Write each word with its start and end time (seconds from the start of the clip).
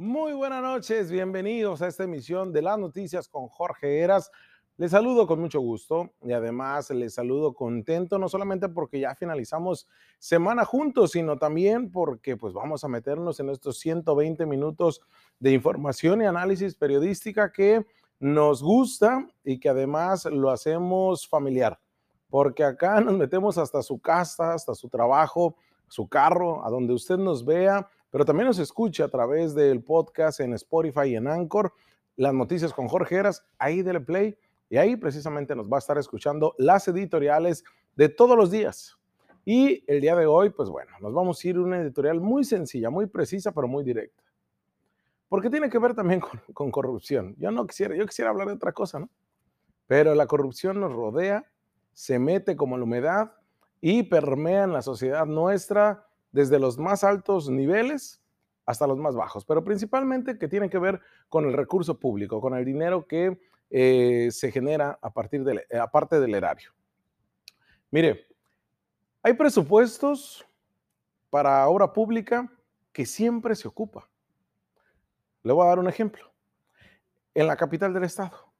Muy 0.00 0.32
buenas 0.32 0.62
noches, 0.62 1.10
bienvenidos 1.10 1.82
a 1.82 1.88
esta 1.88 2.04
emisión 2.04 2.52
de 2.52 2.62
las 2.62 2.78
noticias 2.78 3.26
con 3.26 3.48
Jorge 3.48 3.98
Eras. 3.98 4.30
Les 4.76 4.92
saludo 4.92 5.26
con 5.26 5.40
mucho 5.40 5.58
gusto 5.58 6.12
y 6.22 6.30
además 6.30 6.88
les 6.90 7.14
saludo 7.14 7.52
contento, 7.52 8.16
no 8.16 8.28
solamente 8.28 8.68
porque 8.68 9.00
ya 9.00 9.16
finalizamos 9.16 9.88
semana 10.20 10.64
juntos, 10.64 11.10
sino 11.10 11.36
también 11.36 11.90
porque 11.90 12.36
pues 12.36 12.54
vamos 12.54 12.84
a 12.84 12.88
meternos 12.88 13.40
en 13.40 13.48
estos 13.48 13.80
120 13.80 14.46
minutos 14.46 15.00
de 15.40 15.50
información 15.50 16.22
y 16.22 16.26
análisis 16.26 16.76
periodística 16.76 17.50
que 17.50 17.84
nos 18.20 18.62
gusta 18.62 19.26
y 19.42 19.58
que 19.58 19.68
además 19.68 20.26
lo 20.26 20.50
hacemos 20.50 21.26
familiar, 21.26 21.80
porque 22.30 22.62
acá 22.62 23.00
nos 23.00 23.14
metemos 23.18 23.58
hasta 23.58 23.82
su 23.82 23.98
casa, 23.98 24.54
hasta 24.54 24.76
su 24.76 24.88
trabajo, 24.88 25.56
su 25.88 26.06
carro, 26.06 26.64
a 26.64 26.70
donde 26.70 26.92
usted 26.92 27.16
nos 27.16 27.44
vea 27.44 27.90
pero 28.10 28.24
también 28.24 28.46
nos 28.46 28.58
escucha 28.58 29.04
a 29.04 29.08
través 29.08 29.54
del 29.54 29.82
podcast 29.82 30.40
en 30.40 30.54
Spotify 30.54 31.08
y 31.08 31.16
en 31.16 31.28
Anchor, 31.28 31.72
las 32.16 32.34
noticias 32.34 32.72
con 32.72 32.88
Jorge 32.88 33.16
Heras, 33.16 33.46
ahí 33.58 33.82
del 33.82 34.04
play, 34.04 34.36
y 34.70 34.76
ahí 34.76 34.96
precisamente 34.96 35.54
nos 35.54 35.66
va 35.66 35.76
a 35.76 35.78
estar 35.78 35.98
escuchando 35.98 36.54
las 36.58 36.88
editoriales 36.88 37.64
de 37.96 38.08
todos 38.08 38.36
los 38.36 38.50
días. 38.50 38.96
Y 39.44 39.84
el 39.86 40.00
día 40.00 40.14
de 40.14 40.26
hoy, 40.26 40.50
pues 40.50 40.68
bueno, 40.68 40.92
nos 41.00 41.12
vamos 41.12 41.42
a 41.42 41.48
ir 41.48 41.56
a 41.56 41.60
una 41.60 41.80
editorial 41.80 42.20
muy 42.20 42.44
sencilla, 42.44 42.90
muy 42.90 43.06
precisa, 43.06 43.52
pero 43.52 43.66
muy 43.66 43.82
directa. 43.82 44.22
Porque 45.28 45.48
tiene 45.48 45.70
que 45.70 45.78
ver 45.78 45.94
también 45.94 46.20
con, 46.20 46.40
con 46.52 46.70
corrupción. 46.70 47.34
Yo 47.38 47.50
no 47.50 47.66
quisiera, 47.66 47.96
yo 47.96 48.06
quisiera 48.06 48.30
hablar 48.30 48.48
de 48.48 48.54
otra 48.54 48.72
cosa, 48.72 49.00
¿no? 49.00 49.08
Pero 49.86 50.14
la 50.14 50.26
corrupción 50.26 50.80
nos 50.80 50.92
rodea, 50.92 51.46
se 51.94 52.18
mete 52.18 52.56
como 52.56 52.76
la 52.76 52.84
humedad 52.84 53.32
y 53.80 54.02
permea 54.02 54.64
en 54.64 54.72
la 54.72 54.82
sociedad 54.82 55.24
nuestra 55.24 56.07
desde 56.32 56.58
los 56.58 56.78
más 56.78 57.04
altos 57.04 57.48
niveles 57.48 58.20
hasta 58.66 58.86
los 58.86 58.98
más 58.98 59.14
bajos, 59.14 59.44
pero 59.46 59.64
principalmente 59.64 60.38
que 60.38 60.46
tienen 60.46 60.68
que 60.68 60.78
ver 60.78 61.00
con 61.28 61.46
el 61.46 61.54
recurso 61.54 61.98
público, 61.98 62.40
con 62.40 62.54
el 62.54 62.64
dinero 62.64 63.06
que 63.06 63.40
eh, 63.70 64.28
se 64.30 64.52
genera 64.52 64.98
a 65.00 65.10
partir 65.10 65.42
del, 65.42 65.58
eh, 65.70 65.78
aparte 65.78 66.20
del 66.20 66.34
erario. 66.34 66.70
Mire, 67.90 68.26
hay 69.22 69.32
presupuestos 69.32 70.46
para 71.30 71.66
obra 71.68 71.92
pública 71.92 72.50
que 72.92 73.06
siempre 73.06 73.54
se 73.54 73.68
ocupa. 73.68 74.08
Le 75.42 75.52
voy 75.52 75.64
a 75.64 75.68
dar 75.68 75.78
un 75.78 75.88
ejemplo. 75.88 76.30
En 77.34 77.46
la 77.46 77.56
capital 77.56 77.94
del 77.94 78.04
estado, 78.04 78.52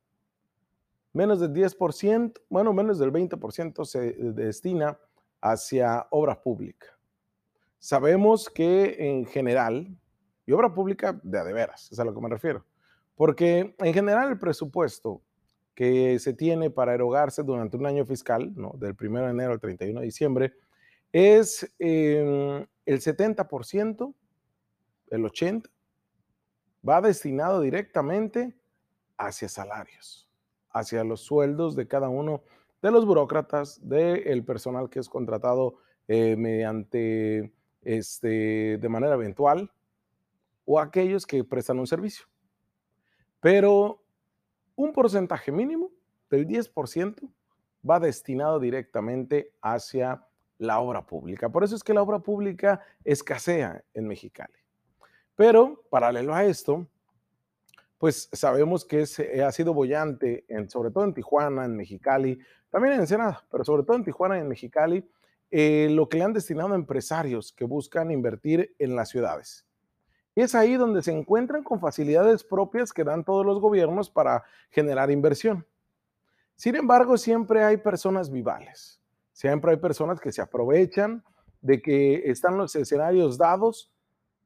menos 1.12 1.40
del 1.40 1.52
10%, 1.52 2.40
bueno, 2.48 2.72
menos 2.72 2.98
del 2.98 3.12
20% 3.12 3.84
se 3.84 4.12
destina 4.12 4.98
hacia 5.40 6.06
obra 6.10 6.40
pública. 6.40 6.97
Sabemos 7.78 8.50
que 8.50 8.96
en 8.98 9.24
general, 9.26 9.96
y 10.46 10.52
obra 10.52 10.74
pública 10.74 11.18
de 11.22 11.38
a 11.38 11.44
de 11.44 11.52
veras, 11.52 11.90
es 11.92 11.98
a 11.98 12.04
lo 12.04 12.14
que 12.14 12.20
me 12.20 12.28
refiero, 12.28 12.64
porque 13.14 13.74
en 13.78 13.94
general 13.94 14.30
el 14.30 14.38
presupuesto 14.38 15.22
que 15.74 16.18
se 16.18 16.34
tiene 16.34 16.70
para 16.70 16.92
erogarse 16.92 17.44
durante 17.44 17.76
un 17.76 17.86
año 17.86 18.04
fiscal, 18.04 18.52
¿no? 18.56 18.72
del 18.78 18.96
1 19.00 19.22
de 19.22 19.30
enero 19.30 19.52
al 19.52 19.60
31 19.60 20.00
de 20.00 20.06
diciembre, 20.06 20.54
es 21.12 21.72
em, 21.78 22.66
el 22.84 23.00
70%, 23.00 24.14
el 25.10 25.24
80%, 25.24 25.70
va 26.86 27.00
destinado 27.00 27.60
directamente 27.60 28.56
hacia 29.16 29.48
salarios, 29.48 30.28
hacia 30.70 31.04
los 31.04 31.20
sueldos 31.20 31.76
de 31.76 31.86
cada 31.86 32.08
uno 32.08 32.42
de 32.82 32.90
los 32.90 33.06
burócratas, 33.06 33.80
del 33.86 34.44
personal 34.44 34.88
que 34.90 34.98
es 35.00 35.08
contratado 35.08 35.76
eh, 36.06 36.36
mediante 36.36 37.52
este, 37.88 38.76
de 38.76 38.88
manera 38.90 39.14
eventual 39.14 39.72
o 40.66 40.78
aquellos 40.78 41.26
que 41.26 41.42
prestan 41.42 41.78
un 41.78 41.86
servicio. 41.86 42.26
Pero 43.40 44.02
un 44.76 44.92
porcentaje 44.92 45.50
mínimo 45.50 45.90
del 46.28 46.46
10% 46.46 47.32
va 47.88 47.98
destinado 47.98 48.60
directamente 48.60 49.54
hacia 49.62 50.22
la 50.58 50.80
obra 50.80 51.06
pública. 51.06 51.48
Por 51.48 51.64
eso 51.64 51.76
es 51.76 51.82
que 51.82 51.94
la 51.94 52.02
obra 52.02 52.18
pública 52.18 52.82
escasea 53.04 53.82
en 53.94 54.06
Mexicali. 54.06 54.52
Pero 55.34 55.82
paralelo 55.88 56.34
a 56.34 56.44
esto, 56.44 56.86
pues 57.96 58.28
sabemos 58.34 58.84
que 58.84 59.04
ha 59.42 59.52
sido 59.52 59.72
bollante, 59.72 60.44
en, 60.48 60.68
sobre 60.68 60.90
todo 60.90 61.04
en 61.04 61.14
Tijuana, 61.14 61.64
en 61.64 61.74
Mexicali, 61.74 62.38
también 62.68 62.94
en 62.94 63.00
Ensenada, 63.00 63.46
pero 63.50 63.64
sobre 63.64 63.82
todo 63.82 63.96
en 63.96 64.04
Tijuana 64.04 64.36
y 64.36 64.40
en 64.42 64.48
Mexicali, 64.48 65.08
eh, 65.50 65.88
lo 65.90 66.08
que 66.08 66.18
le 66.18 66.24
han 66.24 66.32
destinado 66.32 66.72
a 66.72 66.76
empresarios 66.76 67.52
que 67.52 67.64
buscan 67.64 68.10
invertir 68.10 68.74
en 68.78 68.96
las 68.96 69.08
ciudades. 69.08 69.66
Y 70.34 70.42
es 70.42 70.54
ahí 70.54 70.74
donde 70.76 71.02
se 71.02 71.10
encuentran 71.10 71.64
con 71.64 71.80
facilidades 71.80 72.44
propias 72.44 72.92
que 72.92 73.04
dan 73.04 73.24
todos 73.24 73.44
los 73.44 73.60
gobiernos 73.60 74.10
para 74.10 74.44
generar 74.70 75.10
inversión. 75.10 75.66
Sin 76.54 76.76
embargo, 76.76 77.16
siempre 77.16 77.64
hay 77.64 77.76
personas 77.78 78.30
vivales, 78.30 79.00
siempre 79.32 79.72
hay 79.72 79.76
personas 79.78 80.20
que 80.20 80.32
se 80.32 80.40
aprovechan 80.42 81.24
de 81.60 81.80
que 81.80 82.30
están 82.30 82.56
los 82.56 82.76
escenarios 82.76 83.38
dados 83.38 83.92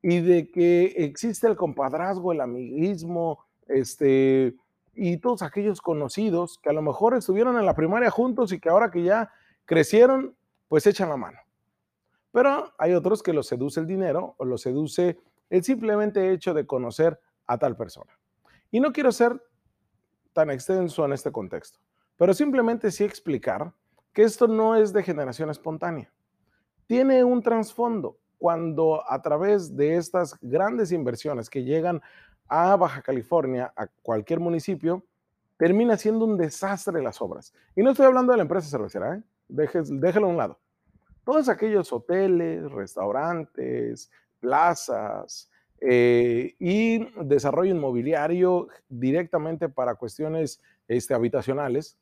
y 0.03 0.21
de 0.21 0.51
que 0.51 0.95
existe 0.97 1.47
el 1.47 1.57
compadrazgo, 1.57 2.33
el 2.33 2.41
amiguismo, 2.41 3.45
este, 3.69 4.57
y 4.95 5.17
todos 5.19 5.43
aquellos 5.43 5.81
conocidos 5.81 6.59
que 6.63 6.71
a 6.71 6.75
lo 6.75 6.83
mejor 6.83 7.15
estuvieron 7.15 7.59
en 7.59 7.67
la 7.67 7.75
primaria 7.75 8.11
juntos 8.11 8.53
y 8.53 8.61
que 8.61 8.69
ahora 8.69 8.91
que 8.91 9.03
ya 9.03 9.31
crecieron, 9.65 10.37
pues 10.73 10.87
echan 10.87 11.11
la 11.11 11.19
mano. 11.19 11.39
Pero 12.31 12.73
hay 12.79 12.95
otros 12.95 13.23
que 13.23 13.35
los 13.35 13.47
seduce 13.47 13.79
el 13.79 13.87
dinero 13.87 14.37
o 14.39 14.47
los 14.47 14.63
seduce 14.63 15.19
el 15.51 15.63
simplemente 15.63 16.33
hecho 16.33 16.55
de 16.55 16.67
conocer 16.67 17.21
a 17.47 17.59
tal 17.59 17.77
persona. 17.77 18.11
Y 18.71 18.81
no 18.81 18.91
quiero 18.91 19.13
ser 19.13 19.39
tan 20.33 20.49
extenso 20.51 21.05
en 21.05 21.13
este 21.13 21.31
contexto, 21.31 21.79
pero 22.17 22.33
simplemente 22.33 22.91
sí 22.91 23.05
explicar 23.05 23.75
que 24.15 24.23
esto 24.23 24.49
no 24.49 24.75
es 24.75 24.95
de 24.95 25.03
generación 25.03 25.51
espontánea. 25.51 26.11
Tiene 26.87 27.23
un 27.23 27.43
trasfondo 27.43 28.17
cuando 28.39 29.03
a 29.07 29.21
través 29.21 29.77
de 29.77 29.97
estas 29.97 30.39
grandes 30.41 30.91
inversiones 30.91 31.51
que 31.51 31.65
llegan 31.65 32.01
a 32.49 32.77
Baja 32.77 33.03
California, 33.03 33.75
a 33.77 33.89
cualquier 34.01 34.41
municipio, 34.41 35.05
termina 35.59 35.99
siendo 35.99 36.25
un 36.25 36.39
desastre 36.39 37.03
las 37.03 37.21
obras. 37.21 37.53
Y 37.77 37.83
no 37.83 37.91
estoy 37.91 38.07
hablando 38.07 38.33
de 38.33 38.39
la 38.39 38.45
empresa 38.45 38.71
cervecera, 38.71 39.17
¿eh? 39.17 39.23
déjelo 39.53 40.27
a 40.27 40.31
un 40.31 40.37
lado. 40.37 40.62
Todos 41.25 41.49
aquellos 41.49 41.93
hoteles, 41.93 42.71
restaurantes, 42.73 44.11
plazas 44.41 45.49
eh, 45.81 46.55
y 46.59 46.99
desarrollo 47.25 47.75
inmobiliario 47.75 48.69
directamente 48.89 49.69
para 49.69 49.95
cuestiones 49.95 50.61
este, 50.89 51.15
habitacionales, 51.15 51.97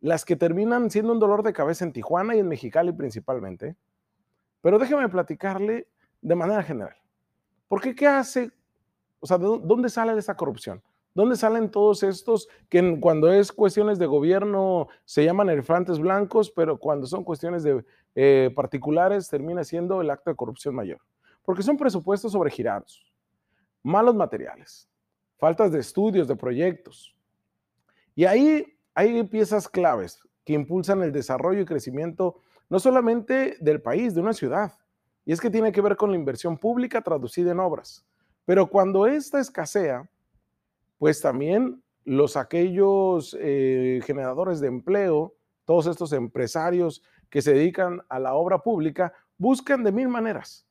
las 0.00 0.24
que 0.24 0.36
terminan 0.36 0.90
siendo 0.90 1.12
un 1.12 1.18
dolor 1.18 1.42
de 1.42 1.52
cabeza 1.52 1.84
en 1.84 1.92
Tijuana 1.92 2.34
y 2.34 2.40
en 2.40 2.48
Mexicali 2.48 2.92
principalmente. 2.92 3.76
Pero 4.60 4.78
déjeme 4.78 5.08
platicarle 5.08 5.88
de 6.22 6.34
manera 6.34 6.62
general. 6.62 6.96
¿Por 7.68 7.80
qué 7.80 7.94
qué 7.94 8.06
hace? 8.06 8.50
O 9.20 9.26
sea, 9.26 9.38
¿de 9.38 9.46
dónde 9.62 9.88
sale 9.88 10.18
esta 10.18 10.36
corrupción? 10.36 10.82
¿Dónde 11.14 11.36
salen 11.36 11.70
todos 11.70 12.02
estos 12.02 12.48
que 12.68 12.98
cuando 13.00 13.32
es 13.32 13.52
cuestiones 13.52 13.98
de 13.98 14.06
gobierno 14.06 14.88
se 15.04 15.24
llaman 15.24 15.48
elefantes 15.48 15.98
blancos, 15.98 16.50
pero 16.50 16.78
cuando 16.78 17.06
son 17.06 17.22
cuestiones 17.22 17.62
de 17.62 17.84
eh, 18.14 18.50
particulares 18.54 19.28
termina 19.28 19.64
siendo 19.64 20.00
el 20.00 20.10
acto 20.10 20.30
de 20.30 20.36
corrupción 20.36 20.74
mayor? 20.74 21.00
Porque 21.44 21.62
son 21.62 21.76
presupuestos 21.76 22.32
sobregirados, 22.32 23.04
malos 23.82 24.14
materiales, 24.14 24.88
faltas 25.38 25.72
de 25.72 25.80
estudios, 25.80 26.26
de 26.28 26.36
proyectos. 26.36 27.14
Y 28.14 28.24
ahí 28.24 28.66
hay 28.94 29.22
piezas 29.24 29.68
claves 29.68 30.20
que 30.44 30.52
impulsan 30.52 31.02
el 31.02 31.12
desarrollo 31.12 31.62
y 31.62 31.66
crecimiento 31.66 32.40
no 32.68 32.78
solamente 32.78 33.56
del 33.60 33.82
país, 33.82 34.14
de 34.14 34.20
una 34.20 34.32
ciudad. 34.32 34.72
Y 35.24 35.32
es 35.32 35.40
que 35.40 35.50
tiene 35.50 35.72
que 35.72 35.80
ver 35.80 35.96
con 35.96 36.10
la 36.10 36.16
inversión 36.16 36.58
pública 36.58 37.02
traducida 37.02 37.52
en 37.52 37.60
obras. 37.60 38.06
Pero 38.44 38.68
cuando 38.68 39.06
esta 39.06 39.40
escasea, 39.40 40.08
pues 40.98 41.20
también 41.20 41.82
los 42.04 42.36
aquellos 42.36 43.36
eh, 43.40 44.00
generadores 44.04 44.60
de 44.60 44.68
empleo, 44.68 45.34
todos 45.64 45.86
estos 45.86 46.12
empresarios 46.12 47.02
que 47.34 47.42
se 47.42 47.52
dedican 47.52 48.00
a 48.08 48.20
la 48.20 48.34
obra 48.34 48.60
pública, 48.60 49.12
buscan 49.36 49.82
de 49.82 49.90
mil 49.90 50.06
maneras 50.06 50.68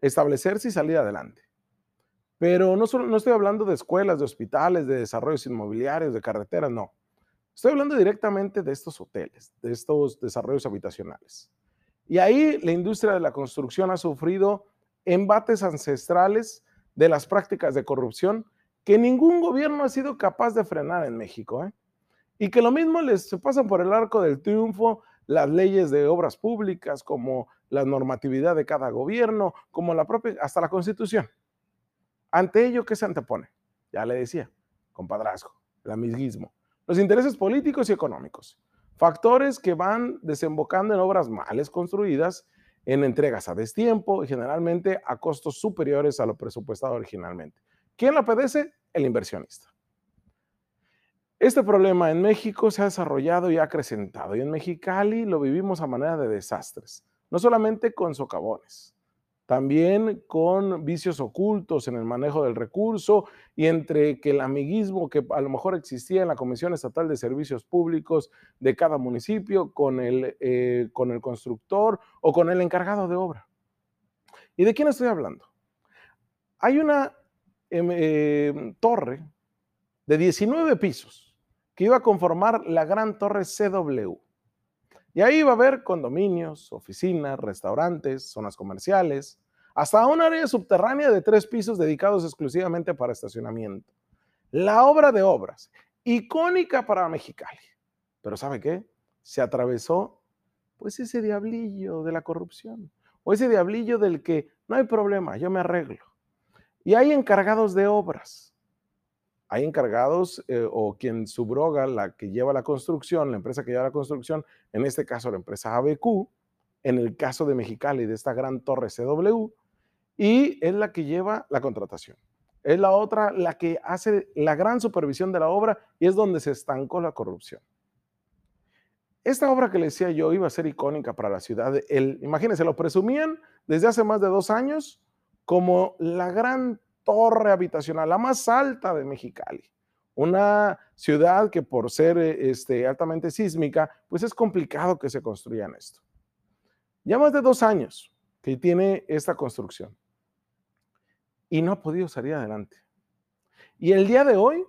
establecerse 0.00 0.66
y 0.66 0.72
salir 0.72 0.96
adelante. 0.96 1.42
Pero 2.38 2.74
no, 2.74 2.88
solo, 2.88 3.06
no 3.06 3.16
estoy 3.16 3.32
hablando 3.32 3.64
de 3.64 3.74
escuelas, 3.74 4.18
de 4.18 4.24
hospitales, 4.24 4.88
de 4.88 4.96
desarrollos 4.96 5.46
inmobiliarios, 5.46 6.12
de 6.12 6.20
carreteras, 6.20 6.72
no. 6.72 6.92
Estoy 7.54 7.70
hablando 7.70 7.94
directamente 7.94 8.64
de 8.64 8.72
estos 8.72 9.00
hoteles, 9.00 9.54
de 9.62 9.70
estos 9.70 10.18
desarrollos 10.18 10.66
habitacionales. 10.66 11.52
Y 12.08 12.18
ahí 12.18 12.58
la 12.64 12.72
industria 12.72 13.12
de 13.12 13.20
la 13.20 13.30
construcción 13.30 13.92
ha 13.92 13.96
sufrido 13.96 14.66
embates 15.04 15.62
ancestrales 15.62 16.64
de 16.96 17.08
las 17.10 17.28
prácticas 17.28 17.76
de 17.76 17.84
corrupción 17.84 18.44
que 18.82 18.98
ningún 18.98 19.40
gobierno 19.40 19.84
ha 19.84 19.88
sido 19.88 20.18
capaz 20.18 20.52
de 20.52 20.64
frenar 20.64 21.06
en 21.06 21.16
México. 21.16 21.64
¿eh? 21.64 21.72
Y 22.40 22.50
que 22.50 22.60
lo 22.60 22.72
mismo 22.72 23.00
les 23.02 23.28
se 23.28 23.38
pasan 23.38 23.68
por 23.68 23.80
el 23.80 23.92
arco 23.92 24.20
del 24.20 24.42
triunfo 24.42 25.04
las 25.26 25.48
leyes 25.48 25.90
de 25.90 26.06
obras 26.06 26.36
públicas, 26.36 27.02
como 27.02 27.48
la 27.68 27.84
normatividad 27.84 28.56
de 28.56 28.66
cada 28.66 28.90
gobierno, 28.90 29.54
como 29.70 29.94
la 29.94 30.06
propia, 30.06 30.36
hasta 30.40 30.60
la 30.60 30.68
constitución. 30.68 31.28
Ante 32.30 32.66
ello, 32.66 32.84
¿qué 32.84 32.96
se 32.96 33.04
antepone? 33.04 33.50
Ya 33.92 34.06
le 34.06 34.14
decía, 34.14 34.50
compadrazgo, 34.92 35.52
el 35.84 35.92
amiguismo, 35.92 36.52
los 36.86 36.98
intereses 36.98 37.36
políticos 37.36 37.90
y 37.90 37.92
económicos, 37.92 38.58
factores 38.96 39.58
que 39.58 39.74
van 39.74 40.18
desembocando 40.22 40.94
en 40.94 41.00
obras 41.00 41.28
males 41.28 41.70
construidas, 41.70 42.46
en 42.84 43.04
entregas 43.04 43.48
a 43.48 43.54
destiempo 43.54 44.24
y 44.24 44.28
generalmente 44.28 45.00
a 45.06 45.16
costos 45.18 45.58
superiores 45.60 46.20
a 46.20 46.26
lo 46.26 46.36
presupuestado 46.36 46.94
originalmente. 46.94 47.60
¿Quién 47.96 48.14
la 48.14 48.24
padece? 48.24 48.72
El 48.92 49.06
inversionista. 49.06 49.71
Este 51.42 51.64
problema 51.64 52.08
en 52.12 52.22
México 52.22 52.70
se 52.70 52.82
ha 52.82 52.84
desarrollado 52.84 53.50
y 53.50 53.58
ha 53.58 53.64
acrecentado 53.64 54.36
y 54.36 54.40
en 54.40 54.48
Mexicali 54.48 55.24
lo 55.24 55.40
vivimos 55.40 55.80
a 55.80 55.88
manera 55.88 56.16
de 56.16 56.28
desastres, 56.28 57.04
no 57.30 57.40
solamente 57.40 57.92
con 57.92 58.14
socavones, 58.14 58.94
también 59.44 60.22
con 60.28 60.84
vicios 60.84 61.18
ocultos 61.18 61.88
en 61.88 61.96
el 61.96 62.04
manejo 62.04 62.44
del 62.44 62.54
recurso 62.54 63.24
y 63.56 63.66
entre 63.66 64.20
que 64.20 64.30
el 64.30 64.40
amiguismo 64.40 65.10
que 65.10 65.26
a 65.30 65.40
lo 65.40 65.48
mejor 65.48 65.74
existía 65.74 66.22
en 66.22 66.28
la 66.28 66.36
Comisión 66.36 66.74
Estatal 66.74 67.08
de 67.08 67.16
Servicios 67.16 67.64
Públicos 67.64 68.30
de 68.60 68.76
cada 68.76 68.96
municipio 68.96 69.72
con 69.72 69.98
el, 69.98 70.36
eh, 70.38 70.90
con 70.92 71.10
el 71.10 71.20
constructor 71.20 71.98
o 72.20 72.32
con 72.32 72.50
el 72.50 72.60
encargado 72.60 73.08
de 73.08 73.16
obra. 73.16 73.48
¿Y 74.56 74.62
de 74.62 74.74
quién 74.74 74.86
estoy 74.86 75.08
hablando? 75.08 75.44
Hay 76.60 76.78
una 76.78 77.12
em, 77.68 77.90
em, 77.90 78.74
torre 78.74 79.24
de 80.06 80.18
19 80.18 80.76
pisos 80.76 81.31
que 81.74 81.84
iba 81.84 81.96
a 81.96 82.02
conformar 82.02 82.66
la 82.66 82.84
gran 82.84 83.18
torre 83.18 83.44
CW. 83.44 84.16
Y 85.14 85.20
ahí 85.20 85.42
va 85.42 85.50
a 85.50 85.54
haber 85.54 85.82
condominios, 85.82 86.72
oficinas, 86.72 87.38
restaurantes, 87.38 88.30
zonas 88.30 88.56
comerciales, 88.56 89.38
hasta 89.74 90.06
un 90.06 90.20
área 90.20 90.46
subterránea 90.46 91.10
de 91.10 91.22
tres 91.22 91.46
pisos 91.46 91.78
dedicados 91.78 92.24
exclusivamente 92.24 92.94
para 92.94 93.12
estacionamiento. 93.12 93.92
La 94.50 94.84
obra 94.84 95.12
de 95.12 95.22
obras, 95.22 95.70
icónica 96.04 96.84
para 96.84 97.08
Mexicali. 97.08 97.58
Pero 98.20 98.36
¿sabe 98.36 98.60
qué? 98.60 98.84
Se 99.22 99.40
atravesó 99.40 100.20
pues 100.76 100.98
ese 101.00 101.22
diablillo 101.22 102.02
de 102.02 102.12
la 102.12 102.22
corrupción 102.22 102.90
o 103.24 103.32
ese 103.32 103.48
diablillo 103.48 103.98
del 103.98 104.22
que 104.22 104.48
no 104.66 104.76
hay 104.76 104.84
problema, 104.84 105.36
yo 105.36 105.48
me 105.48 105.60
arreglo. 105.60 106.04
Y 106.84 106.94
hay 106.94 107.12
encargados 107.12 107.74
de 107.74 107.86
obras 107.86 108.51
hay 109.52 109.64
encargados 109.64 110.42
eh, 110.48 110.66
o 110.70 110.96
quien 110.98 111.26
subroga 111.26 111.86
la 111.86 112.12
que 112.12 112.30
lleva 112.30 112.54
la 112.54 112.62
construcción, 112.62 113.30
la 113.30 113.36
empresa 113.36 113.62
que 113.62 113.72
lleva 113.72 113.82
la 113.82 113.90
construcción, 113.90 114.46
en 114.72 114.86
este 114.86 115.04
caso 115.04 115.30
la 115.30 115.36
empresa 115.36 115.76
ABQ, 115.76 116.26
en 116.84 116.96
el 116.96 117.18
caso 117.18 117.44
de 117.44 117.54
Mexicali, 117.54 118.06
de 118.06 118.14
esta 118.14 118.32
gran 118.32 118.60
torre 118.60 118.88
CW, 118.88 119.48
y 120.16 120.58
es 120.66 120.72
la 120.72 120.90
que 120.90 121.04
lleva 121.04 121.46
la 121.50 121.60
contratación. 121.60 122.16
Es 122.62 122.80
la 122.80 122.92
otra 122.92 123.30
la 123.30 123.58
que 123.58 123.78
hace 123.84 124.30
la 124.34 124.54
gran 124.54 124.80
supervisión 124.80 125.32
de 125.32 125.40
la 125.40 125.50
obra 125.50 125.78
y 125.98 126.06
es 126.06 126.14
donde 126.14 126.40
se 126.40 126.52
estancó 126.52 127.02
la 127.02 127.12
corrupción. 127.12 127.60
Esta 129.22 129.52
obra 129.52 129.70
que 129.70 129.78
le 129.78 129.84
decía 129.84 130.10
yo 130.12 130.32
iba 130.32 130.46
a 130.46 130.50
ser 130.50 130.66
icónica 130.66 131.12
para 131.12 131.28
la 131.28 131.40
ciudad. 131.40 131.78
El, 131.90 132.18
imagínense, 132.22 132.64
lo 132.64 132.74
presumían 132.74 133.38
desde 133.66 133.88
hace 133.88 134.02
más 134.02 134.18
de 134.22 134.28
dos 134.28 134.48
años 134.48 134.98
como 135.44 135.94
la 135.98 136.30
gran 136.30 136.80
torre 137.04 137.50
habitacional, 137.52 138.08
la 138.08 138.18
más 138.18 138.48
alta 138.48 138.94
de 138.94 139.04
Mexicali. 139.04 139.62
Una 140.14 140.78
ciudad 140.94 141.50
que 141.50 141.62
por 141.62 141.90
ser 141.90 142.18
eh, 142.18 142.50
este, 142.50 142.86
altamente 142.86 143.30
sísmica, 143.30 143.90
pues 144.08 144.22
es 144.22 144.34
complicado 144.34 144.98
que 144.98 145.08
se 145.08 145.22
construyan 145.22 145.74
esto. 145.74 146.00
Ya 147.04 147.18
más 147.18 147.32
de 147.32 147.40
dos 147.40 147.62
años 147.62 148.12
que 148.40 148.56
tiene 148.56 149.04
esta 149.08 149.34
construcción 149.34 149.96
y 151.48 151.62
no 151.62 151.72
ha 151.72 151.82
podido 151.82 152.08
salir 152.08 152.34
adelante. 152.34 152.78
Y 153.78 153.92
el 153.92 154.06
día 154.06 154.24
de 154.24 154.36
hoy 154.36 154.64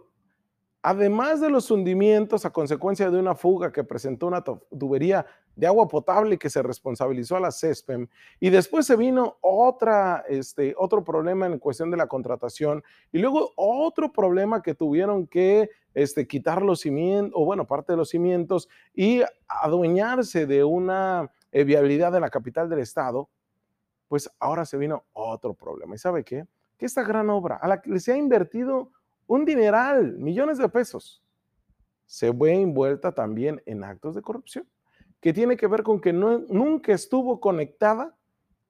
Además 0.85 1.39
de 1.39 1.49
los 1.49 1.71
hundimientos 1.71 2.45
a 2.45 2.49
consecuencia 2.51 3.09
de 3.09 3.17
una 3.17 3.35
fuga 3.35 3.71
que 3.71 3.85
presentó 3.85 4.27
una 4.27 4.43
tubería 4.43 5.25
de 5.55 5.65
agua 5.65 5.87
potable 5.87 6.37
que 6.37 6.49
se 6.49 6.61
responsabilizó 6.61 7.37
a 7.37 7.39
la 7.39 7.51
CESPEM, 7.51 8.09
y 8.41 8.49
después 8.49 8.85
se 8.85 8.97
vino 8.97 9.37
otra, 9.39 10.25
este, 10.27 10.75
otro 10.77 11.01
problema 11.05 11.45
en 11.45 11.57
cuestión 11.57 11.89
de 11.89 11.95
la 11.95 12.07
contratación, 12.07 12.83
y 13.13 13.19
luego 13.19 13.53
otro 13.55 14.11
problema 14.11 14.61
que 14.61 14.75
tuvieron 14.75 15.25
que 15.25 15.69
este, 15.93 16.27
quitar 16.27 16.61
los 16.61 16.81
cimientos, 16.81 17.31
o 17.33 17.45
bueno, 17.45 17.65
parte 17.65 17.93
de 17.93 17.97
los 17.97 18.09
cimientos, 18.09 18.67
y 18.93 19.21
adueñarse 19.47 20.45
de 20.45 20.65
una 20.65 21.31
eh, 21.53 21.63
viabilidad 21.63 22.11
de 22.11 22.19
la 22.19 22.29
capital 22.29 22.67
del 22.67 22.79
estado, 22.79 23.29
pues 24.09 24.29
ahora 24.37 24.65
se 24.65 24.75
vino 24.75 25.05
otro 25.13 25.53
problema. 25.53 25.95
¿Y 25.95 25.97
sabe 25.97 26.25
qué? 26.25 26.45
Que 26.77 26.85
esta 26.85 27.03
gran 27.03 27.29
obra 27.29 27.55
a 27.55 27.69
la 27.69 27.81
que 27.81 28.01
se 28.01 28.11
ha 28.11 28.17
invertido 28.17 28.91
un 29.33 29.45
dineral, 29.45 30.19
millones 30.19 30.59
de 30.59 30.69
pesos, 30.69 31.23
se 32.05 32.29
ve 32.29 32.53
envuelta 32.53 33.11
también 33.13 33.63
en 33.65 33.83
actos 33.83 34.13
de 34.13 34.21
corrupción, 34.21 34.69
que 35.19 35.33
tiene 35.33 35.57
que 35.57 35.65
ver 35.65 35.81
con 35.81 35.99
que 35.99 36.13
nunca 36.13 36.93
estuvo 36.93 37.39
conectada 37.39 38.15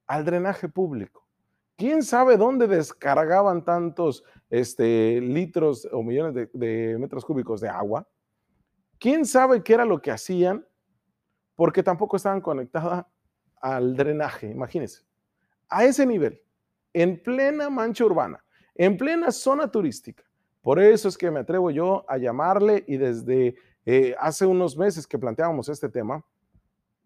al 0.07 0.23
drenaje 0.23 0.69
público. 0.69 1.27
¿Quién 1.75 2.01
sabe 2.01 2.37
dónde 2.37 2.67
descargaban 2.67 3.65
tantos 3.65 4.23
este, 4.49 5.19
litros 5.19 5.85
o 5.91 6.01
millones 6.01 6.33
de, 6.33 6.49
de 6.53 6.97
metros 6.97 7.25
cúbicos 7.25 7.59
de 7.59 7.67
agua? 7.67 8.07
¿Quién 8.99 9.25
sabe 9.25 9.63
qué 9.63 9.73
era 9.73 9.83
lo 9.83 10.01
que 10.01 10.11
hacían? 10.11 10.65
Porque 11.55 11.83
tampoco 11.83 12.15
estaban 12.15 12.39
conectadas 12.39 13.05
al 13.59 13.97
drenaje, 13.97 14.49
imagínense. 14.49 15.03
A 15.67 15.83
ese 15.83 16.05
nivel, 16.05 16.41
en 16.93 17.21
plena 17.21 17.69
mancha 17.69 18.05
urbana, 18.05 18.41
en 18.75 18.95
plena 18.95 19.29
zona 19.29 19.69
turística, 19.69 20.23
por 20.63 20.79
eso 20.79 21.09
es 21.09 21.17
que 21.17 21.29
me 21.29 21.41
atrevo 21.41 21.71
yo 21.71 22.05
a 22.07 22.17
llamarle 22.17 22.85
y 22.87 22.95
desde 22.95 23.55
eh, 23.85 24.15
hace 24.17 24.45
unos 24.45 24.77
meses 24.77 25.05
que 25.05 25.19
planteábamos 25.19 25.67
este 25.67 25.89
tema, 25.89 26.23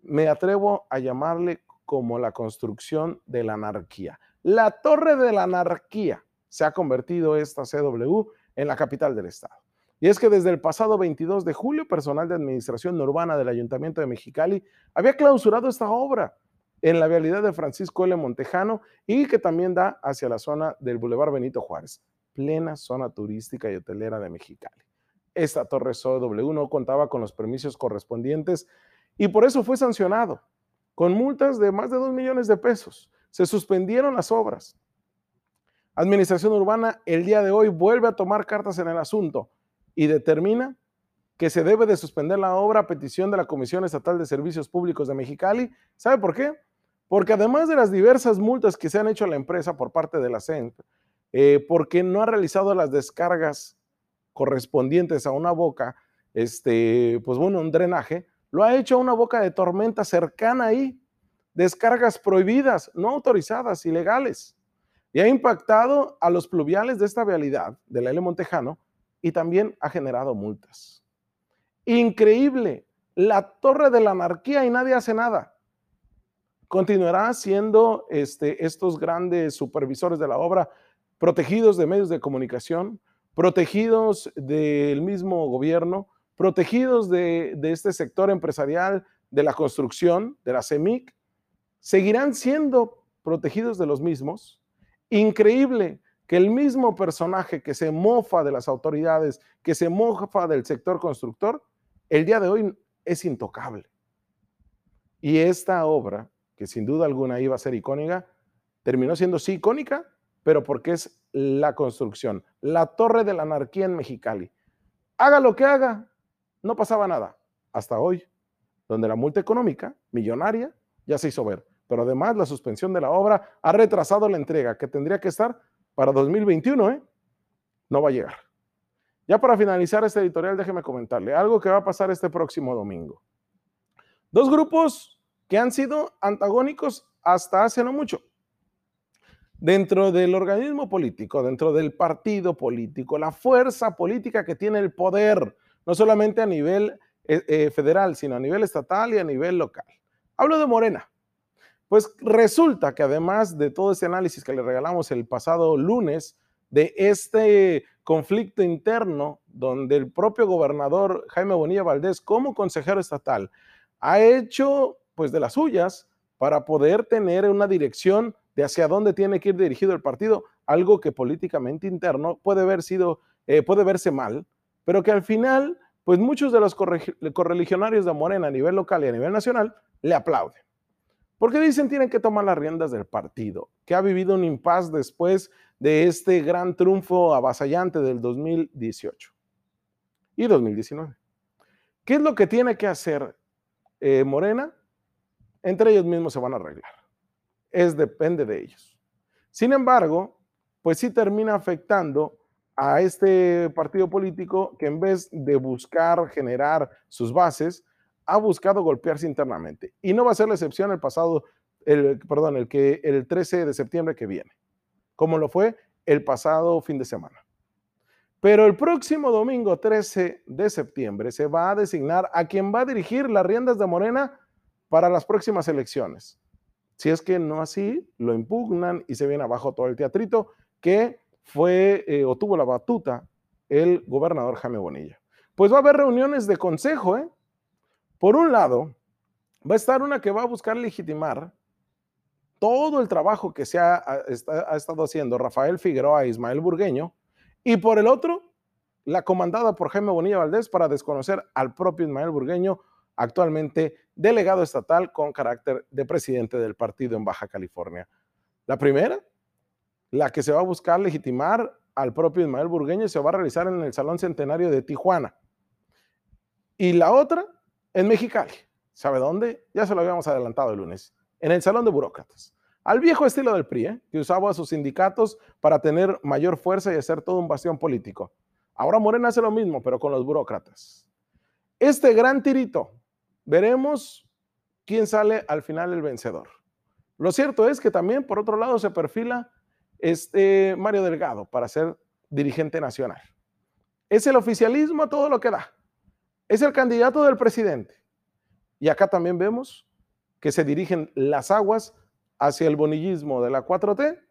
me 0.03 0.27
atrevo 0.27 0.85
a 0.91 0.99
llamarle 0.99 1.63
como 1.83 2.19
la 2.19 2.31
construcción 2.31 3.19
de 3.25 3.43
la 3.43 3.53
anarquía. 3.53 4.19
La 4.43 4.69
torre 4.69 5.15
de 5.15 5.33
la 5.33 5.43
anarquía 5.43 6.23
se 6.47 6.65
ha 6.65 6.71
convertido 6.71 7.35
esta 7.35 7.63
CW 7.63 8.27
en 8.55 8.67
la 8.67 8.75
capital 8.75 9.15
del 9.15 9.25
estado. 9.25 9.55
Y 9.99 10.07
es 10.07 10.19
que 10.19 10.29
desde 10.29 10.51
el 10.51 10.61
pasado 10.61 10.99
22 10.99 11.43
de 11.43 11.53
julio, 11.53 11.87
personal 11.87 12.27
de 12.29 12.35
administración 12.35 13.01
urbana 13.01 13.37
del 13.37 13.49
Ayuntamiento 13.49 14.01
de 14.01 14.07
Mexicali 14.07 14.63
había 14.93 15.17
clausurado 15.17 15.67
esta 15.67 15.89
obra 15.89 16.37
en 16.83 16.99
la 16.99 17.07
vialidad 17.07 17.41
de 17.41 17.53
Francisco 17.53 18.05
L. 18.05 18.15
Montejano 18.17 18.81
y 19.07 19.25
que 19.25 19.39
también 19.39 19.73
da 19.73 19.99
hacia 20.03 20.29
la 20.29 20.37
zona 20.37 20.75
del 20.79 20.99
Boulevard 20.99 21.31
Benito 21.31 21.59
Juárez 21.59 22.03
plena 22.37 22.75
zona 22.75 23.09
turística 23.09 23.71
y 23.71 23.75
hotelera 23.75 24.19
de 24.19 24.29
Mexicali. 24.29 24.83
Esta 25.33 25.65
torre 25.65 25.95
SOW 25.95 26.53
no 26.53 26.69
contaba 26.69 27.09
con 27.09 27.19
los 27.19 27.33
permisos 27.33 27.75
correspondientes 27.75 28.67
y 29.17 29.27
por 29.27 29.43
eso 29.43 29.63
fue 29.63 29.75
sancionado 29.75 30.39
con 30.93 31.13
multas 31.13 31.57
de 31.57 31.71
más 31.71 31.89
de 31.89 31.97
2 31.97 32.13
millones 32.13 32.47
de 32.47 32.55
pesos. 32.55 33.09
Se 33.31 33.47
suspendieron 33.47 34.15
las 34.15 34.31
obras. 34.31 34.77
Administración 35.95 36.53
Urbana 36.53 37.01
el 37.07 37.25
día 37.25 37.41
de 37.41 37.49
hoy 37.49 37.69
vuelve 37.69 38.07
a 38.07 38.15
tomar 38.15 38.45
cartas 38.45 38.77
en 38.77 38.87
el 38.87 38.99
asunto 38.99 39.49
y 39.95 40.05
determina 40.05 40.77
que 41.37 41.49
se 41.49 41.63
debe 41.63 41.87
de 41.87 41.97
suspender 41.97 42.37
la 42.37 42.55
obra 42.55 42.81
a 42.81 42.87
petición 42.87 43.31
de 43.31 43.37
la 43.37 43.45
Comisión 43.45 43.83
Estatal 43.83 44.19
de 44.19 44.27
Servicios 44.27 44.69
Públicos 44.69 45.07
de 45.07 45.15
Mexicali. 45.15 45.71
¿Sabe 45.95 46.19
por 46.19 46.35
qué? 46.35 46.53
Porque 47.07 47.33
además 47.33 47.67
de 47.67 47.75
las 47.75 47.91
diversas 47.91 48.37
multas 48.37 48.77
que 48.77 48.91
se 48.91 48.99
han 48.99 49.07
hecho 49.07 49.25
a 49.25 49.27
la 49.27 49.35
empresa 49.35 49.75
por 49.75 49.91
parte 49.91 50.19
de 50.19 50.29
la 50.29 50.39
CENT, 50.39 50.79
eh, 51.31 51.65
porque 51.67 52.03
no 52.03 52.21
ha 52.21 52.25
realizado 52.25 52.73
las 52.73 52.91
descargas 52.91 53.77
correspondientes 54.33 55.25
a 55.25 55.31
una 55.31 55.51
boca, 55.51 55.95
este, 56.33 57.19
pues 57.25 57.37
bueno, 57.37 57.59
un 57.59 57.71
drenaje, 57.71 58.27
lo 58.51 58.63
ha 58.63 58.75
hecho 58.75 58.95
a 58.95 58.99
una 58.99 59.13
boca 59.13 59.41
de 59.41 59.51
tormenta 59.51 60.05
cercana 60.05 60.65
ahí, 60.65 61.01
descargas 61.53 62.19
prohibidas, 62.19 62.91
no 62.93 63.09
autorizadas, 63.09 63.85
ilegales, 63.85 64.55
y 65.11 65.19
ha 65.19 65.27
impactado 65.27 66.17
a 66.21 66.29
los 66.29 66.47
pluviales 66.47 66.99
de 66.99 67.05
esta 67.07 67.23
vialidad 67.23 67.79
de 67.87 68.01
la 68.01 68.11
L 68.11 68.21
Montejano 68.21 68.77
y 69.21 69.31
también 69.31 69.75
ha 69.79 69.89
generado 69.89 70.35
multas. 70.35 71.03
Increíble, 71.85 72.85
la 73.15 73.49
torre 73.59 73.89
de 73.89 74.01
la 74.01 74.11
anarquía 74.11 74.65
y 74.65 74.69
nadie 74.69 74.93
hace 74.93 75.13
nada. 75.13 75.55
Continuará 76.67 77.33
siendo 77.33 78.05
este, 78.09 78.63
estos 78.63 78.99
grandes 78.99 79.55
supervisores 79.55 80.19
de 80.19 80.27
la 80.27 80.37
obra 80.37 80.69
protegidos 81.17 81.77
de 81.77 81.87
medios 81.87 82.09
de 82.09 82.19
comunicación, 82.19 82.99
protegidos 83.33 84.31
del 84.35 85.01
mismo 85.01 85.47
gobierno, 85.47 86.07
protegidos 86.35 87.09
de, 87.09 87.57
este 87.63 87.93
sector 87.93 88.29
empresarial, 88.29 89.05
de 89.29 89.43
la 89.43 89.53
construcción, 89.53 90.37
de 90.45 90.53
la 90.53 90.63
CEMIC, 90.63 91.13
seguirán 91.79 92.33
siendo 92.33 93.03
protegidos 93.23 93.77
de 93.77 93.85
los 93.85 94.01
mismos. 94.01 94.61
Increíble 95.09 95.99
que 96.27 96.37
el 96.37 96.49
mismo 96.49 96.95
personaje 96.95 97.61
que 97.61 97.73
se 97.73 97.91
mofa 97.91 98.43
de 98.43 98.51
las 98.51 98.67
autoridades, 98.67 99.39
que 99.63 99.75
se 99.75 99.89
mofa 99.89 100.47
del 100.47 100.65
sector 100.65 100.99
constructor, 100.99 101.63
el 102.09 102.25
día 102.25 102.39
de 102.39 102.47
hoy 102.47 102.77
es 103.03 103.25
intocable. 103.25 103.85
Y 105.19 105.37
esta 105.37 105.85
obra, 105.85 106.29
que 106.55 106.67
sin 106.67 106.85
duda 106.85 107.05
alguna 107.05 107.39
iba 107.39 107.55
a 107.55 107.59
ser 107.59 107.73
icónica, 107.73 108.27
terminó 108.83 109.15
siendo 109.15 109.39
sí 109.39 109.53
icónica, 109.53 110.05
pero 110.47 110.63
porque 110.63 110.91
es 110.91 111.21
la 111.33 111.75
construcción, 111.75 112.41
la 112.61 112.85
torre 112.85 113.25
de 113.25 113.33
la 113.33 113.43
anarquía 113.43 113.83
en 113.83 113.97
Mexicali. 113.97 114.49
Haga 115.17 115.41
lo 115.41 115.53
que 115.53 115.65
haga, 115.65 116.09
no 116.63 116.73
pasaba 116.73 117.05
nada. 117.05 117.35
Hasta 117.73 117.99
hoy, 117.99 118.23
donde 118.87 119.09
la 119.09 119.17
multa 119.17 119.41
económica, 119.41 119.93
millonaria, 120.09 120.73
ya 121.05 121.17
se 121.17 121.27
hizo 121.27 121.43
ver. 121.43 121.67
Pero 121.89 122.03
además 122.03 122.37
la 122.37 122.45
suspensión 122.45 122.93
de 122.93 123.01
la 123.01 123.09
obra 123.09 123.59
ha 123.61 123.73
retrasado 123.73 124.29
la 124.29 124.37
entrega, 124.37 124.77
que 124.77 124.87
tendría 124.87 125.19
que 125.19 125.27
estar 125.27 125.59
para 125.95 126.13
2021, 126.13 126.91
¿eh? 126.91 127.01
No 127.89 128.01
va 128.01 128.07
a 128.07 128.13
llegar. 128.13 128.35
Ya 129.27 129.41
para 129.41 129.57
finalizar 129.57 130.05
este 130.05 130.21
editorial, 130.21 130.55
déjeme 130.55 130.81
comentarle 130.81 131.35
algo 131.35 131.59
que 131.59 131.69
va 131.69 131.79
a 131.79 131.83
pasar 131.83 132.09
este 132.09 132.29
próximo 132.29 132.73
domingo. 132.73 133.21
Dos 134.31 134.49
grupos 134.49 135.19
que 135.49 135.57
han 135.57 135.73
sido 135.73 136.13
antagónicos 136.21 137.05
hasta 137.21 137.65
hace 137.65 137.83
no 137.83 137.91
mucho. 137.91 138.21
Dentro 139.59 140.11
del 140.11 140.35
organismo 140.35 140.87
político, 140.87 141.41
dentro 141.41 141.73
del 141.73 141.93
partido 141.93 142.55
político, 142.55 143.17
la 143.17 143.31
fuerza 143.31 143.95
política 143.95 144.45
que 144.45 144.55
tiene 144.55 144.79
el 144.79 144.93
poder, 144.93 145.55
no 145.85 145.95
solamente 145.95 146.41
a 146.41 146.45
nivel 146.45 146.99
eh, 147.27 147.43
eh, 147.47 147.71
federal, 147.71 148.15
sino 148.15 148.35
a 148.35 148.39
nivel 148.39 148.63
estatal 148.63 149.13
y 149.13 149.17
a 149.17 149.23
nivel 149.23 149.57
local. 149.57 149.85
Hablo 150.37 150.59
de 150.59 150.67
Morena. 150.67 151.09
Pues 151.87 152.13
resulta 152.19 152.93
que 152.93 153.03
además 153.03 153.57
de 153.57 153.71
todo 153.71 153.93
ese 153.93 154.05
análisis 154.05 154.43
que 154.43 154.53
le 154.53 154.61
regalamos 154.61 155.09
el 155.11 155.25
pasado 155.25 155.75
lunes, 155.77 156.37
de 156.69 156.93
este 156.97 157.85
conflicto 158.03 158.61
interno 158.61 159.39
donde 159.47 159.95
el 159.95 160.11
propio 160.11 160.47
gobernador 160.47 161.25
Jaime 161.29 161.53
Bonilla 161.53 161.83
Valdés 161.83 162.21
como 162.21 162.53
consejero 162.53 162.99
estatal 162.99 163.51
ha 163.99 164.19
hecho 164.19 164.97
pues 165.15 165.31
de 165.31 165.39
las 165.39 165.53
suyas 165.53 166.07
para 166.37 166.65
poder 166.65 167.05
tener 167.05 167.49
una 167.49 167.67
dirección 167.67 168.35
de 168.57 168.63
hacia 168.63 168.87
dónde 168.87 169.13
tiene 169.13 169.39
que 169.39 169.49
ir 169.49 169.55
dirigido 169.55 169.93
el 169.93 170.01
partido, 170.01 170.45
algo 170.65 170.99
que 170.99 171.11
políticamente 171.11 171.85
interno 171.85 172.39
puede, 172.41 172.61
haber 172.61 172.81
sido, 172.81 173.21
eh, 173.45 173.61
puede 173.61 173.83
verse 173.83 174.09
mal, 174.09 174.47
pero 174.83 175.03
que 175.03 175.11
al 175.11 175.21
final, 175.21 175.77
pues 176.03 176.17
muchos 176.17 176.51
de 176.51 176.59
los 176.59 176.73
correligionarios 176.73 178.03
de 178.03 178.13
Morena 178.13 178.47
a 178.47 178.51
nivel 178.51 178.75
local 178.75 179.03
y 179.03 179.09
a 179.09 179.11
nivel 179.11 179.31
nacional 179.31 179.75
le 180.01 180.15
aplauden. 180.15 180.63
Porque 181.37 181.59
dicen 181.59 181.87
tienen 181.87 182.09
que 182.09 182.19
tomar 182.19 182.45
las 182.45 182.57
riendas 182.57 182.89
del 182.89 183.05
partido, 183.05 183.69
que 183.85 183.93
ha 183.93 184.01
vivido 184.01 184.33
un 184.33 184.43
impas 184.43 184.91
después 184.91 185.51
de 185.77 186.07
este 186.07 186.41
gran 186.41 186.75
triunfo 186.75 187.35
avasallante 187.35 187.99
del 187.99 188.19
2018 188.21 189.33
y 190.35 190.47
2019. 190.47 191.15
¿Qué 192.03 192.15
es 192.15 192.21
lo 192.21 192.33
que 192.33 192.47
tiene 192.47 192.75
que 192.75 192.87
hacer 192.87 193.37
eh, 193.99 194.23
Morena? 194.23 194.73
Entre 195.61 195.91
ellos 195.91 196.05
mismos 196.05 196.33
se 196.33 196.39
van 196.39 196.53
a 196.53 196.55
arreglar. 196.55 197.06
Es 197.71 197.95
depende 197.95 198.45
de 198.45 198.61
ellos. 198.61 198.97
Sin 199.51 199.73
embargo, 199.73 200.39
pues 200.81 200.99
sí 200.99 201.09
termina 201.09 201.55
afectando 201.55 202.37
a 202.75 203.01
este 203.01 203.69
partido 203.71 204.09
político 204.09 204.77
que 204.77 204.85
en 204.85 204.99
vez 204.99 205.27
de 205.31 205.55
buscar 205.55 206.29
generar 206.29 206.89
sus 207.09 207.33
bases, 207.33 207.83
ha 208.27 208.37
buscado 208.37 208.83
golpearse 208.83 209.25
internamente. 209.25 209.93
Y 210.01 210.13
no 210.13 210.25
va 210.25 210.31
a 210.31 210.35
ser 210.35 210.47
la 210.47 210.53
excepción 210.53 210.91
el 210.91 210.99
pasado, 210.99 211.43
el, 211.85 212.19
perdón, 212.19 212.57
el, 212.57 212.67
que, 212.67 213.01
el 213.03 213.25
13 213.25 213.65
de 213.65 213.73
septiembre 213.73 214.15
que 214.15 214.27
viene, 214.27 214.51
como 215.15 215.37
lo 215.37 215.49
fue 215.49 215.75
el 216.05 216.23
pasado 216.23 216.79
fin 216.81 216.99
de 216.99 217.05
semana. 217.05 217.43
Pero 218.39 218.65
el 218.65 218.75
próximo 218.75 219.31
domingo 219.31 219.79
13 219.79 220.43
de 220.45 220.69
septiembre 220.69 221.31
se 221.31 221.47
va 221.47 221.71
a 221.71 221.75
designar 221.75 222.29
a 222.33 222.45
quien 222.45 222.73
va 222.73 222.81
a 222.81 222.85
dirigir 222.85 223.29
las 223.29 223.45
riendas 223.45 223.79
de 223.79 223.87
Morena 223.87 224.39
para 224.89 225.09
las 225.09 225.25
próximas 225.25 225.67
elecciones. 225.67 226.39
Si 226.97 227.09
es 227.09 227.21
que 227.21 227.39
no 227.39 227.61
así, 227.61 228.07
lo 228.17 228.33
impugnan 228.33 229.05
y 229.07 229.15
se 229.15 229.27
viene 229.27 229.43
abajo 229.43 229.73
todo 229.73 229.87
el 229.87 229.95
teatrito 229.95 230.49
que 230.81 231.21
fue 231.43 232.03
eh, 232.07 232.25
o 232.25 232.37
tuvo 232.37 232.57
la 232.57 232.65
batuta 232.65 233.27
el 233.69 234.03
gobernador 234.05 234.55
Jaime 234.55 234.77
Bonilla. 234.77 235.19
Pues 235.55 235.71
va 235.71 235.77
a 235.77 235.79
haber 235.79 235.97
reuniones 235.97 236.47
de 236.47 236.57
consejo, 236.57 237.17
¿eh? 237.17 237.27
Por 238.17 238.35
un 238.35 238.51
lado, 238.51 238.95
va 239.69 239.73
a 239.73 239.77
estar 239.77 240.01
una 240.01 240.21
que 240.21 240.31
va 240.31 240.41
a 240.41 240.47
buscar 240.47 240.75
legitimar 240.75 241.53
todo 242.59 242.99
el 242.99 243.07
trabajo 243.07 243.53
que 243.53 243.65
se 243.65 243.77
ha, 243.77 244.03
estado 244.75 245.03
haciendo 245.03 245.37
Rafael 245.37 245.77
Figueroa 245.77 246.23
e 246.23 246.29
Ismael 246.29 246.59
Burgueño, 246.59 247.13
y 247.63 247.77
por 247.77 247.99
el 247.99 248.07
otro, 248.07 248.51
la 249.05 249.21
comandada 249.21 249.75
por 249.75 249.89
Jaime 249.89 250.11
Bonilla 250.11 250.39
Valdés 250.39 250.69
para 250.69 250.87
desconocer 250.87 251.43
al 251.53 251.73
propio 251.75 252.07
Ismael 252.07 252.31
Burgueño, 252.31 252.79
actualmente 253.17 253.95
delegado 254.15 254.63
estatal 254.63 255.11
con 255.11 255.33
carácter 255.33 255.85
de 255.89 256.05
presidente 256.05 256.57
del 256.57 256.75
partido 256.75 257.17
en 257.17 257.25
Baja 257.25 257.47
California. 257.47 258.07
La 258.65 258.77
primera, 258.77 259.19
la 260.11 260.29
que 260.29 260.41
se 260.41 260.53
va 260.53 260.61
a 260.61 260.63
buscar 260.63 260.99
legitimar 260.99 261.77
al 261.95 262.13
propio 262.13 262.43
Ismael 262.43 262.67
Burgueño, 262.67 263.07
se 263.07 263.19
va 263.19 263.29
a 263.31 263.33
realizar 263.33 263.67
en 263.67 263.81
el 263.81 263.91
Salón 263.91 264.19
Centenario 264.19 264.69
de 264.69 264.81
Tijuana. 264.81 265.35
Y 266.77 266.93
la 266.93 267.11
otra, 267.11 267.45
en 267.93 268.07
Mexicali. 268.07 268.53
¿Sabe 268.93 269.19
dónde? 269.19 269.65
Ya 269.73 269.85
se 269.85 269.93
lo 269.93 270.01
habíamos 270.01 270.27
adelantado 270.27 270.71
el 270.71 270.77
lunes. 270.77 271.13
En 271.39 271.51
el 271.51 271.61
Salón 271.61 271.85
de 271.85 271.91
Burócratas. 271.91 272.53
Al 272.83 272.99
viejo 272.99 273.25
estilo 273.25 273.53
del 273.53 273.65
PRI, 273.65 273.85
¿eh? 273.85 274.01
que 274.11 274.19
usaba 274.19 274.49
a 274.49 274.53
sus 274.53 274.69
sindicatos 274.69 275.37
para 275.59 275.79
tener 275.79 276.19
mayor 276.23 276.57
fuerza 276.57 276.93
y 276.93 276.97
hacer 276.97 277.21
todo 277.21 277.37
un 277.37 277.47
bastión 277.47 277.77
político. 277.77 278.31
Ahora 278.73 278.97
Morena 278.97 279.27
hace 279.27 279.41
lo 279.41 279.51
mismo, 279.51 279.81
pero 279.81 279.99
con 279.99 280.11
los 280.11 280.23
burócratas. 280.23 281.05
Este 281.79 282.13
gran 282.13 282.41
tirito, 282.41 282.93
veremos 283.47 284.29
quién 284.85 285.07
sale 285.07 285.43
al 285.47 285.63
final 285.63 285.91
el 285.91 286.03
vencedor. 286.03 286.47
Lo 287.17 287.31
cierto 287.31 287.67
es 287.67 287.79
que 287.79 287.89
también, 287.89 288.23
por 288.23 288.37
otro 288.37 288.57
lado, 288.57 288.77
se 288.77 288.91
perfila 288.91 289.49
este 289.97 290.75
Mario 290.77 291.01
Delgado 291.01 291.45
para 291.45 291.67
ser 291.67 291.97
dirigente 292.29 292.79
nacional. 292.79 293.21
Es 294.07 294.27
el 294.27 294.35
oficialismo 294.35 295.09
todo 295.09 295.27
lo 295.29 295.39
que 295.39 295.49
da 295.49 295.73
es 296.47 296.61
el 296.61 296.73
candidato 296.73 297.23
del 297.23 297.37
presidente. 297.37 297.95
Y 298.79 298.89
acá 298.89 299.07
también 299.07 299.37
vemos 299.37 299.87
que 300.39 300.51
se 300.51 300.63
dirigen 300.63 301.11
las 301.15 301.51
aguas 301.51 301.95
hacia 302.39 302.67
el 302.67 302.75
bonillismo 302.75 303.41
de 303.41 303.49
la 303.49 303.65
4T, 303.65 304.21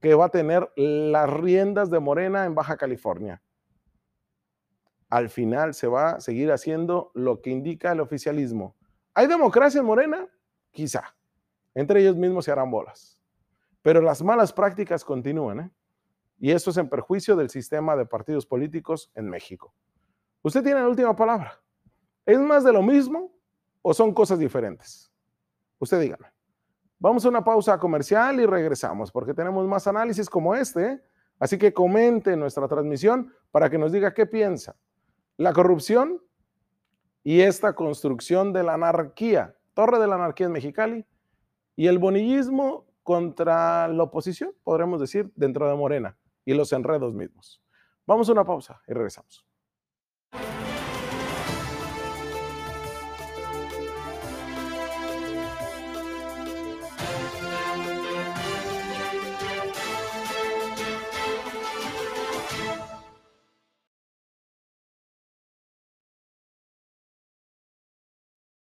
que 0.00 0.14
va 0.14 0.26
a 0.26 0.30
tener 0.30 0.70
las 0.76 1.30
riendas 1.30 1.90
de 1.90 1.98
Morena 1.98 2.44
en 2.44 2.54
Baja 2.54 2.76
California. 2.76 3.42
Al 5.08 5.28
final 5.30 5.74
se 5.74 5.86
va 5.86 6.12
a 6.12 6.20
seguir 6.20 6.50
haciendo 6.50 7.10
lo 7.14 7.40
que 7.40 7.50
indica 7.50 7.92
el 7.92 8.00
oficialismo. 8.00 8.74
¿Hay 9.14 9.26
democracia 9.26 9.80
en 9.80 9.86
Morena? 9.86 10.28
Quizá. 10.70 11.14
Entre 11.74 12.00
ellos 12.00 12.16
mismos 12.16 12.44
se 12.44 12.52
harán 12.52 12.70
bolas. 12.70 13.20
Pero 13.82 14.00
las 14.00 14.22
malas 14.22 14.52
prácticas 14.52 15.04
continúan, 15.04 15.60
¿eh? 15.60 15.70
Y 16.38 16.50
esto 16.50 16.70
es 16.70 16.76
en 16.76 16.88
perjuicio 16.88 17.34
del 17.36 17.48
sistema 17.48 17.96
de 17.96 18.04
partidos 18.04 18.44
políticos 18.44 19.10
en 19.14 19.28
México. 19.28 19.72
Usted 20.42 20.62
tiene 20.62 20.80
la 20.80 20.88
última 20.88 21.16
palabra. 21.16 21.60
¿Es 22.26 22.38
más 22.38 22.64
de 22.64 22.72
lo 22.72 22.82
mismo 22.82 23.32
o 23.82 23.94
son 23.94 24.12
cosas 24.12 24.38
diferentes? 24.38 25.12
Usted 25.78 26.00
dígame. 26.00 26.26
Vamos 26.98 27.24
a 27.24 27.28
una 27.28 27.44
pausa 27.44 27.78
comercial 27.78 28.40
y 28.40 28.46
regresamos 28.46 29.10
porque 29.10 29.34
tenemos 29.34 29.66
más 29.66 29.86
análisis 29.86 30.28
como 30.28 30.54
este. 30.54 30.86
¿eh? 30.86 31.02
Así 31.38 31.58
que 31.58 31.72
comente 31.72 32.36
nuestra 32.36 32.66
transmisión 32.68 33.32
para 33.50 33.70
que 33.70 33.78
nos 33.78 33.92
diga 33.92 34.12
qué 34.12 34.26
piensa. 34.26 34.76
La 35.36 35.52
corrupción 35.52 36.22
y 37.22 37.40
esta 37.40 37.74
construcción 37.74 38.52
de 38.52 38.62
la 38.62 38.74
anarquía, 38.74 39.56
torre 39.74 39.98
de 39.98 40.06
la 40.06 40.14
anarquía 40.14 40.46
en 40.46 40.52
Mexicali, 40.52 41.06
y 41.76 41.88
el 41.88 41.98
bonillismo 41.98 42.86
contra 43.02 43.86
la 43.88 44.02
oposición, 44.04 44.52
podremos 44.64 45.00
decir, 45.00 45.30
dentro 45.36 45.68
de 45.68 45.76
Morena 45.76 46.16
y 46.44 46.54
los 46.54 46.72
enredos 46.72 47.14
mismos. 47.14 47.62
Vamos 48.06 48.28
a 48.28 48.32
una 48.32 48.44
pausa 48.44 48.80
y 48.88 48.94
regresamos. 48.94 49.45